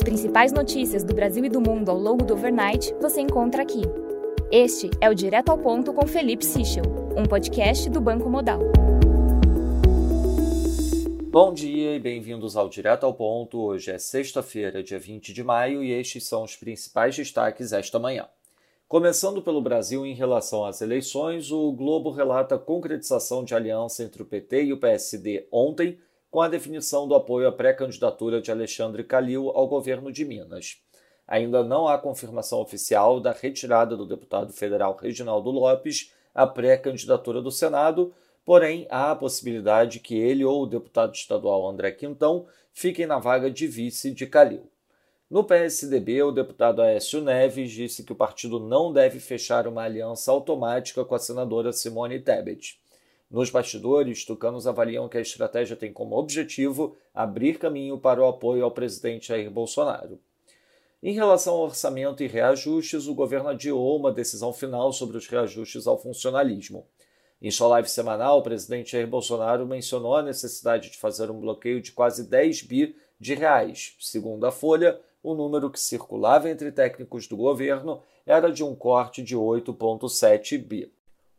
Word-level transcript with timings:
As 0.00 0.04
principais 0.04 0.50
notícias 0.50 1.04
do 1.04 1.12
Brasil 1.12 1.44
e 1.44 1.50
do 1.50 1.60
mundo 1.60 1.90
ao 1.90 1.98
longo 1.98 2.24
do 2.24 2.32
overnight 2.32 2.94
você 3.02 3.20
encontra 3.20 3.62
aqui. 3.62 3.82
Este 4.50 4.88
é 4.98 5.10
o 5.10 5.14
Direto 5.14 5.50
ao 5.50 5.58
Ponto 5.58 5.92
com 5.92 6.06
Felipe 6.06 6.42
Sichel, 6.42 6.84
um 7.14 7.26
podcast 7.26 7.90
do 7.90 8.00
Banco 8.00 8.30
Modal. 8.30 8.60
Bom 11.30 11.52
dia 11.52 11.94
e 11.94 12.00
bem-vindos 12.00 12.56
ao 12.56 12.70
Direto 12.70 13.04
ao 13.04 13.12
Ponto. 13.12 13.60
Hoje 13.60 13.90
é 13.90 13.98
sexta-feira, 13.98 14.82
dia 14.82 14.98
20 14.98 15.34
de 15.34 15.44
maio, 15.44 15.84
e 15.84 15.92
estes 15.92 16.24
são 16.24 16.44
os 16.44 16.56
principais 16.56 17.14
destaques 17.14 17.70
esta 17.70 17.98
manhã. 17.98 18.26
Começando 18.88 19.42
pelo 19.42 19.60
Brasil 19.60 20.06
em 20.06 20.14
relação 20.14 20.64
às 20.64 20.80
eleições, 20.80 21.52
o 21.52 21.70
Globo 21.72 22.10
relata 22.10 22.54
a 22.54 22.58
concretização 22.58 23.44
de 23.44 23.54
aliança 23.54 24.02
entre 24.02 24.22
o 24.22 24.26
PT 24.26 24.64
e 24.64 24.72
o 24.72 24.78
PSD 24.80 25.46
ontem, 25.52 25.98
com 26.30 26.40
a 26.40 26.48
definição 26.48 27.08
do 27.08 27.14
apoio 27.14 27.48
à 27.48 27.52
pré-candidatura 27.52 28.40
de 28.40 28.50
Alexandre 28.50 29.02
Calil 29.02 29.50
ao 29.50 29.66
governo 29.66 30.12
de 30.12 30.24
Minas. 30.24 30.80
Ainda 31.26 31.64
não 31.64 31.88
há 31.88 31.98
confirmação 31.98 32.60
oficial 32.60 33.20
da 33.20 33.32
retirada 33.32 33.96
do 33.96 34.06
deputado 34.06 34.52
federal 34.52 34.96
Reginaldo 34.96 35.50
Lopes 35.50 36.12
à 36.34 36.46
pré-candidatura 36.46 37.42
do 37.42 37.50
Senado, 37.50 38.14
porém 38.44 38.86
há 38.90 39.10
a 39.10 39.16
possibilidade 39.16 40.00
que 40.00 40.16
ele 40.16 40.44
ou 40.44 40.62
o 40.62 40.66
deputado 40.66 41.14
estadual 41.14 41.68
André 41.68 41.90
Quintão 41.92 42.46
fiquem 42.72 43.06
na 43.06 43.18
vaga 43.18 43.50
de 43.50 43.66
vice 43.66 44.12
de 44.12 44.26
Calil. 44.26 44.68
No 45.28 45.44
PSDB, 45.44 46.22
o 46.24 46.32
deputado 46.32 46.82
Aécio 46.82 47.20
Neves 47.20 47.70
disse 47.70 48.02
que 48.02 48.12
o 48.12 48.16
partido 48.16 48.58
não 48.58 48.92
deve 48.92 49.20
fechar 49.20 49.68
uma 49.68 49.82
aliança 49.82 50.32
automática 50.32 51.04
com 51.04 51.14
a 51.14 51.20
senadora 51.20 51.72
Simone 51.72 52.18
Tebet. 52.18 52.80
Nos 53.30 53.48
bastidores, 53.48 54.24
tucanos 54.24 54.66
avaliam 54.66 55.08
que 55.08 55.16
a 55.16 55.20
estratégia 55.20 55.76
tem 55.76 55.92
como 55.92 56.16
objetivo 56.16 56.96
abrir 57.14 57.58
caminho 57.58 57.96
para 57.96 58.20
o 58.20 58.26
apoio 58.26 58.64
ao 58.64 58.72
presidente 58.72 59.28
Jair 59.28 59.48
Bolsonaro. 59.48 60.18
Em 61.00 61.14
relação 61.14 61.54
ao 61.54 61.60
orçamento 61.60 62.24
e 62.24 62.26
reajustes, 62.26 63.06
o 63.06 63.14
governo 63.14 63.50
adiou 63.50 63.96
uma 63.96 64.10
decisão 64.10 64.52
final 64.52 64.92
sobre 64.92 65.16
os 65.16 65.28
reajustes 65.28 65.86
ao 65.86 65.96
funcionalismo. 65.96 66.84
Em 67.40 67.52
sua 67.52 67.68
live 67.68 67.88
semanal, 67.88 68.40
o 68.40 68.42
presidente 68.42 68.90
Jair 68.92 69.06
Bolsonaro 69.06 69.64
mencionou 69.64 70.16
a 70.16 70.22
necessidade 70.22 70.90
de 70.90 70.98
fazer 70.98 71.30
um 71.30 71.38
bloqueio 71.38 71.80
de 71.80 71.92
quase 71.92 72.28
10 72.28 72.62
bi 72.62 72.96
de 73.18 73.34
reais. 73.34 73.94
Segundo 74.00 74.44
a 74.44 74.50
Folha, 74.50 75.00
o 75.22 75.34
número 75.34 75.70
que 75.70 75.78
circulava 75.78 76.50
entre 76.50 76.72
técnicos 76.72 77.28
do 77.28 77.36
governo 77.36 78.02
era 78.26 78.50
de 78.50 78.64
um 78.64 78.74
corte 78.74 79.22
de 79.22 79.36
8,7 79.36 80.58
bi. 80.58 80.92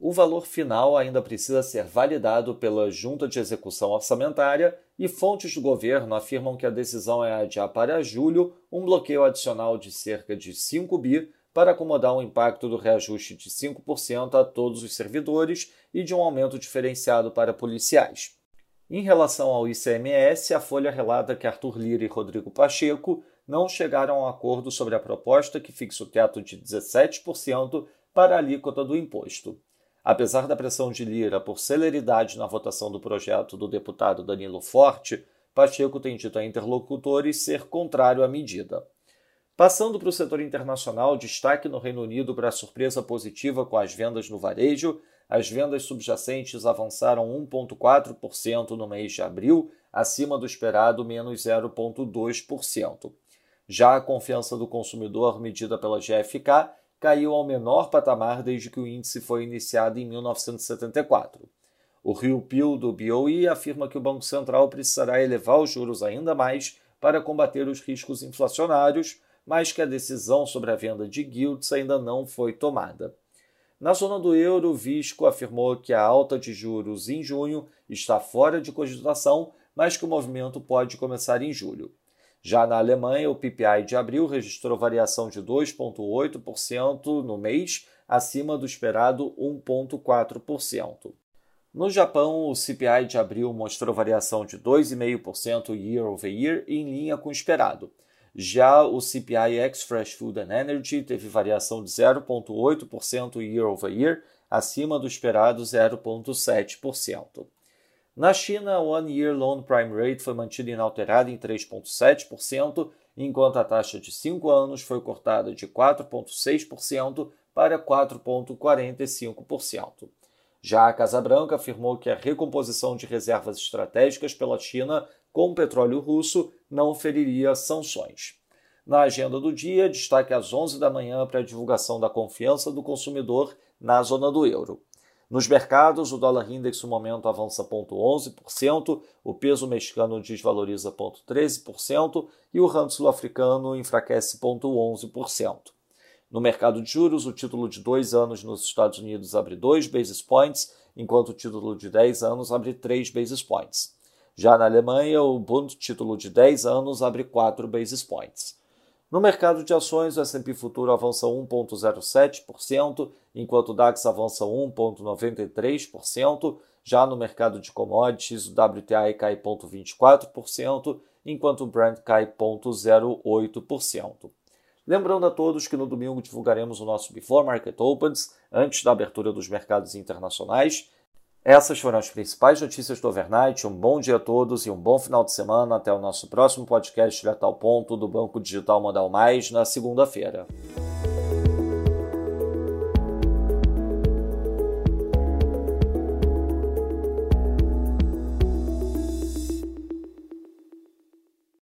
O 0.04 0.12
valor 0.12 0.48
final 0.48 0.98
ainda 0.98 1.22
precisa 1.22 1.62
ser 1.62 1.84
validado 1.84 2.56
pela 2.56 2.90
Junta 2.90 3.28
de 3.28 3.38
Execução 3.38 3.92
Orçamentária 3.92 4.76
e 4.98 5.08
fontes 5.08 5.54
do 5.54 5.62
governo 5.62 6.16
afirmam 6.16 6.58
que 6.58 6.66
a 6.66 6.72
decisão 6.72 7.24
é 7.24 7.32
adiar 7.32 7.70
para 7.70 8.02
julho 8.02 8.56
um 8.72 8.84
bloqueio 8.84 9.24
adicional 9.24 9.78
de 9.78 9.92
cerca 9.92 10.36
de 10.36 10.56
5 10.56 10.98
bi 10.98 11.32
para 11.54 11.70
acomodar 11.70 12.16
um 12.16 12.22
impacto 12.24 12.68
do 12.68 12.78
reajuste 12.78 13.36
de 13.36 13.48
5% 13.52 14.34
a 14.34 14.44
todos 14.44 14.82
os 14.82 14.96
servidores 14.96 15.72
e 15.94 16.04
de 16.04 16.16
um 16.16 16.22
aumento 16.22 16.58
diferenciado 16.58 17.30
para 17.30 17.54
policiais. 17.54 18.36
Em 18.90 19.04
relação 19.04 19.52
ao 19.52 19.68
ICMS, 19.68 20.56
a 20.56 20.60
Folha 20.60 20.90
relata 20.90 21.36
que 21.36 21.46
Arthur 21.46 21.78
Lira 21.78 22.04
e 22.04 22.08
Rodrigo 22.08 22.50
Pacheco 22.50 23.24
não 23.48 23.70
chegaram 23.70 24.16
a 24.16 24.24
um 24.24 24.28
acordo 24.28 24.72
sobre 24.72 24.96
a 24.96 25.00
proposta 25.00 25.60
que 25.60 25.72
fixa 25.72 26.04
o 26.04 26.08
teto 26.08 26.42
de 26.42 26.58
17% 26.58 27.86
para 28.12 28.34
a 28.34 28.40
alíquota 28.40 28.84
do 28.84 28.98
imposto. 28.98 29.62
Apesar 30.04 30.48
da 30.48 30.56
pressão 30.56 30.92
de 30.92 31.06
Lira 31.06 31.40
por 31.40 31.60
celeridade 31.60 32.38
na 32.38 32.48
votação 32.48 32.92
do 32.92 33.00
projeto 33.00 33.56
do 33.56 33.68
deputado 33.68 34.24
Danilo 34.24 34.60
Forte, 34.60 35.24
Pacheco 35.54 36.00
tem 36.00 36.18
dito 36.18 36.40
a 36.40 36.46
interlocutores 36.46 37.44
ser 37.44 37.66
contrário 37.66 38.24
à 38.24 38.28
medida. 38.28 38.84
Passando 39.56 40.00
para 40.00 40.10
o 40.10 40.12
setor 40.12 40.40
internacional, 40.40 41.16
destaque 41.18 41.70
no 41.70 41.78
Reino 41.78 42.02
Unido 42.02 42.34
para 42.34 42.48
a 42.48 42.52
surpresa 42.52 43.04
positiva 43.04 43.64
com 43.64 43.78
as 43.78 43.94
vendas 43.94 44.28
no 44.28 44.40
varejo. 44.40 45.00
As 45.30 45.50
vendas 45.50 45.84
subjacentes 45.84 46.66
avançaram 46.66 47.28
1,4% 47.46 48.72
no 48.72 48.88
mês 48.88 49.14
de 49.14 49.22
abril, 49.22 49.72
acima 49.94 50.38
do 50.38 50.48
esperado 50.48 51.06
menos 51.06 51.44
0,2%. 51.44 53.14
Já 53.68 53.96
a 53.98 54.02
confiança 54.02 54.58
do 54.58 54.68
consumidor, 54.68 55.40
medida 55.40 55.78
pela 55.78 56.00
GFK, 56.00 56.70
caiu 57.02 57.34
ao 57.34 57.44
menor 57.44 57.90
patamar 57.90 58.44
desde 58.44 58.70
que 58.70 58.80
o 58.80 58.86
índice 58.86 59.20
foi 59.20 59.44
iniciado 59.44 60.00
em 60.00 60.06
1974. 60.06 61.50
O 62.04 62.14
Rio 62.14 62.40
Pio 62.40 62.78
do 62.78 62.94
BOE 62.94 63.48
afirma 63.48 63.88
que 63.88 63.98
o 63.98 64.02
Banco 64.02 64.22
Central 64.22 64.70
precisará 64.70 65.20
elevar 65.20 65.60
os 65.60 65.72
juros 65.72 66.04
ainda 66.04 66.36
mais 66.36 66.80
para 67.00 67.20
combater 67.20 67.68
os 67.68 67.82
riscos 67.82 68.22
inflacionários, 68.22 69.20
mas 69.44 69.72
que 69.72 69.82
a 69.82 69.86
decisão 69.86 70.46
sobre 70.46 70.70
a 70.70 70.76
venda 70.76 71.08
de 71.08 71.24
guilds 71.24 71.72
ainda 71.72 71.98
não 71.98 72.28
foi 72.28 72.54
tomada. 72.54 73.16
Na 73.80 73.96
zona 73.96 74.20
do 74.20 74.36
euro, 74.36 74.70
o 74.70 74.76
Visco 74.76 75.26
afirmou 75.26 75.76
que 75.78 75.94
a 75.94 76.02
alta 76.04 76.38
de 76.38 76.54
juros 76.54 77.10
em 77.10 77.24
junho 77.24 77.68
está 77.90 78.20
fora 78.20 78.62
de 78.62 78.72
cogitação, 78.72 79.54
mas 79.76 79.98
que 79.98 80.06
o 80.06 80.08
movimento 80.08 80.62
pode 80.62 80.98
começar 80.98 81.42
em 81.42 81.52
julho. 81.52 81.92
Já 82.44 82.66
na 82.66 82.78
Alemanha, 82.78 83.30
o 83.30 83.36
PPI 83.36 83.84
de 83.86 83.96
abril 83.96 84.26
registrou 84.26 84.78
variação 84.78 85.30
de 85.30 85.42
2,8% 85.42 87.24
no 87.24 87.38
mês, 87.38 87.88
acima 88.08 88.58
do 88.58 88.66
esperado 88.66 89.34
1,4%. 89.38 91.14
No 91.74 91.90
Japão, 91.90 92.50
o 92.50 92.56
CPI 92.56 93.06
de 93.08 93.18
abril 93.18 93.54
mostrou 93.54 93.94
variação 93.94 94.46
de 94.46 94.58
2,5% 94.58 95.70
year 95.74 96.06
over 96.06 96.30
year, 96.30 96.66
em 96.68 96.84
linha 96.84 97.16
com 97.16 97.30
o 97.30 97.32
esperado. 97.32 97.92
Já 98.36 98.84
o 98.84 99.00
CPI 99.00 99.60
ex 99.60 99.84
Fresh 99.84 100.14
Food 100.14 100.40
and 100.40 100.52
Energy 100.52 101.04
teve 101.04 101.30
variação 101.30 101.84
de 101.84 101.90
0,8% 101.92 103.42
year 103.42 103.68
over 103.68 103.92
year, 103.92 104.24
acima 104.50 104.98
do 104.98 105.08
esperado 105.08 105.62
0,7%. 105.62 107.46
Na 108.16 108.32
China, 108.34 108.76
a 108.76 108.82
One 108.82 109.12
Year 109.12 109.34
Loan 109.34 109.64
Prime 109.64 109.96
Rate 109.96 110.22
foi 110.22 110.34
mantida 110.34 110.70
inalterada 110.70 111.32
em 111.32 111.38
3,7%, 111.38 112.92
enquanto 113.16 113.58
a 113.58 113.64
taxa 113.64 114.02
de 114.02 114.12
5 114.12 114.50
anos 114.50 114.82
foi 114.82 115.00
cortada 115.00 115.56
de 115.56 115.66
4,6% 115.66 117.32
para 117.54 117.80
4,45%. 117.80 120.10
Já 120.62 120.90
a 120.90 120.94
Casa 120.94 121.22
Branca 121.22 121.56
afirmou 121.56 121.98
que 121.98 122.10
a 122.10 122.16
recomposição 122.16 122.98
de 122.98 123.06
reservas 123.06 123.56
estratégicas 123.58 124.34
pela 124.34 124.60
China 124.60 125.08
com 125.32 125.54
petróleo 125.54 126.02
russo 126.02 126.52
não 126.70 126.94
feriria 126.94 127.56
sanções. 127.56 128.36
Na 128.86 129.04
agenda 129.04 129.40
do 129.40 129.54
dia, 129.54 129.88
destaque 129.88 130.34
às 130.34 130.52
11 130.52 130.78
da 130.80 130.90
manhã 130.90 131.26
para 131.26 131.40
a 131.40 131.44
divulgação 131.44 131.98
da 131.98 132.10
confiança 132.10 132.70
do 132.72 132.84
consumidor 132.84 133.56
na 133.80 134.04
zona 134.04 134.30
do 134.30 134.46
euro. 134.46 134.84
Nos 135.32 135.48
mercados, 135.48 136.12
o 136.12 136.18
dólar 136.18 136.52
index 136.52 136.84
no 136.84 136.90
momento 136.90 137.26
avança 137.26 137.64
0,11%, 137.64 139.02
o 139.24 139.34
peso 139.34 139.66
mexicano 139.66 140.22
desvaloriza 140.22 140.92
0,13% 140.92 142.28
e 142.54 142.60
o 142.60 142.68
rand 142.68 142.90
sul-africano 142.90 143.74
enfraquece 143.78 144.38
0,11%. 144.38 145.72
No 146.30 146.42
mercado 146.42 146.82
de 146.82 146.92
juros, 146.92 147.26
o 147.26 147.32
título 147.32 147.70
de 147.70 147.80
2 147.80 148.14
anos 148.14 148.44
nos 148.44 148.66
Estados 148.66 149.00
Unidos 149.00 149.34
abre 149.34 149.56
2 149.56 149.88
basis 149.88 150.22
points, 150.22 150.76
enquanto 150.98 151.30
o 151.30 151.34
título 151.34 151.78
de 151.78 151.90
10 151.90 152.24
anos 152.24 152.52
abre 152.52 152.74
3 152.74 153.10
basis 153.12 153.42
points. 153.42 153.96
Já 154.36 154.58
na 154.58 154.66
Alemanha, 154.66 155.22
o 155.22 155.40
Bund 155.40 155.78
título 155.78 156.18
de 156.18 156.30
10 156.30 156.66
anos 156.66 157.02
abre 157.02 157.24
4 157.24 157.70
basis 157.70 158.04
points. 158.04 158.60
No 159.12 159.20
mercado 159.20 159.66
de 159.66 159.74
ações, 159.74 160.16
o 160.16 160.22
S&P 160.22 160.54
Futuro 160.54 160.90
avança 160.90 161.28
1,07%, 161.28 163.12
enquanto 163.36 163.70
o 163.70 163.74
DAX 163.74 164.06
avança 164.06 164.46
1,93%. 164.46 166.58
Já 166.82 167.06
no 167.06 167.18
mercado 167.18 167.60
de 167.60 167.74
commodities, 167.74 168.48
o 168.48 168.54
WTI 168.54 169.14
cai 169.20 169.36
0,24%, 169.36 171.02
enquanto 171.26 171.66
o 171.66 171.68
Brent 171.68 172.00
cai 172.00 172.26
0,08%. 172.26 174.32
Lembrando 174.88 175.26
a 175.26 175.32
todos 175.32 175.68
que 175.68 175.76
no 175.76 175.86
domingo 175.86 176.22
divulgaremos 176.22 176.80
o 176.80 176.86
nosso 176.86 177.14
Before 177.14 177.46
Market 177.46 177.76
Opens, 177.82 178.34
antes 178.50 178.82
da 178.82 178.94
abertura 178.94 179.34
dos 179.34 179.50
mercados 179.50 179.94
internacionais, 179.94 180.90
essas 181.44 181.80
foram 181.80 181.98
as 181.98 182.10
principais 182.10 182.62
notícias 182.62 183.00
do 183.00 183.08
overnight. 183.08 183.66
Um 183.66 183.72
bom 183.72 184.00
dia 184.00 184.18
a 184.18 184.20
todos 184.20 184.66
e 184.66 184.72
um 184.72 184.76
bom 184.76 185.00
final 185.00 185.24
de 185.24 185.32
semana. 185.32 185.78
Até 185.78 185.92
o 185.92 186.00
nosso 186.00 186.28
próximo 186.28 186.66
podcast 186.66 187.20
direto 187.20 187.44
ao 187.44 187.56
ponto 187.56 187.98
do 187.98 188.08
Banco 188.08 188.40
Digital 188.40 188.80
Modal 188.80 189.10
Mais 189.10 189.50
na 189.50 189.66
segunda-feira. 189.66 190.46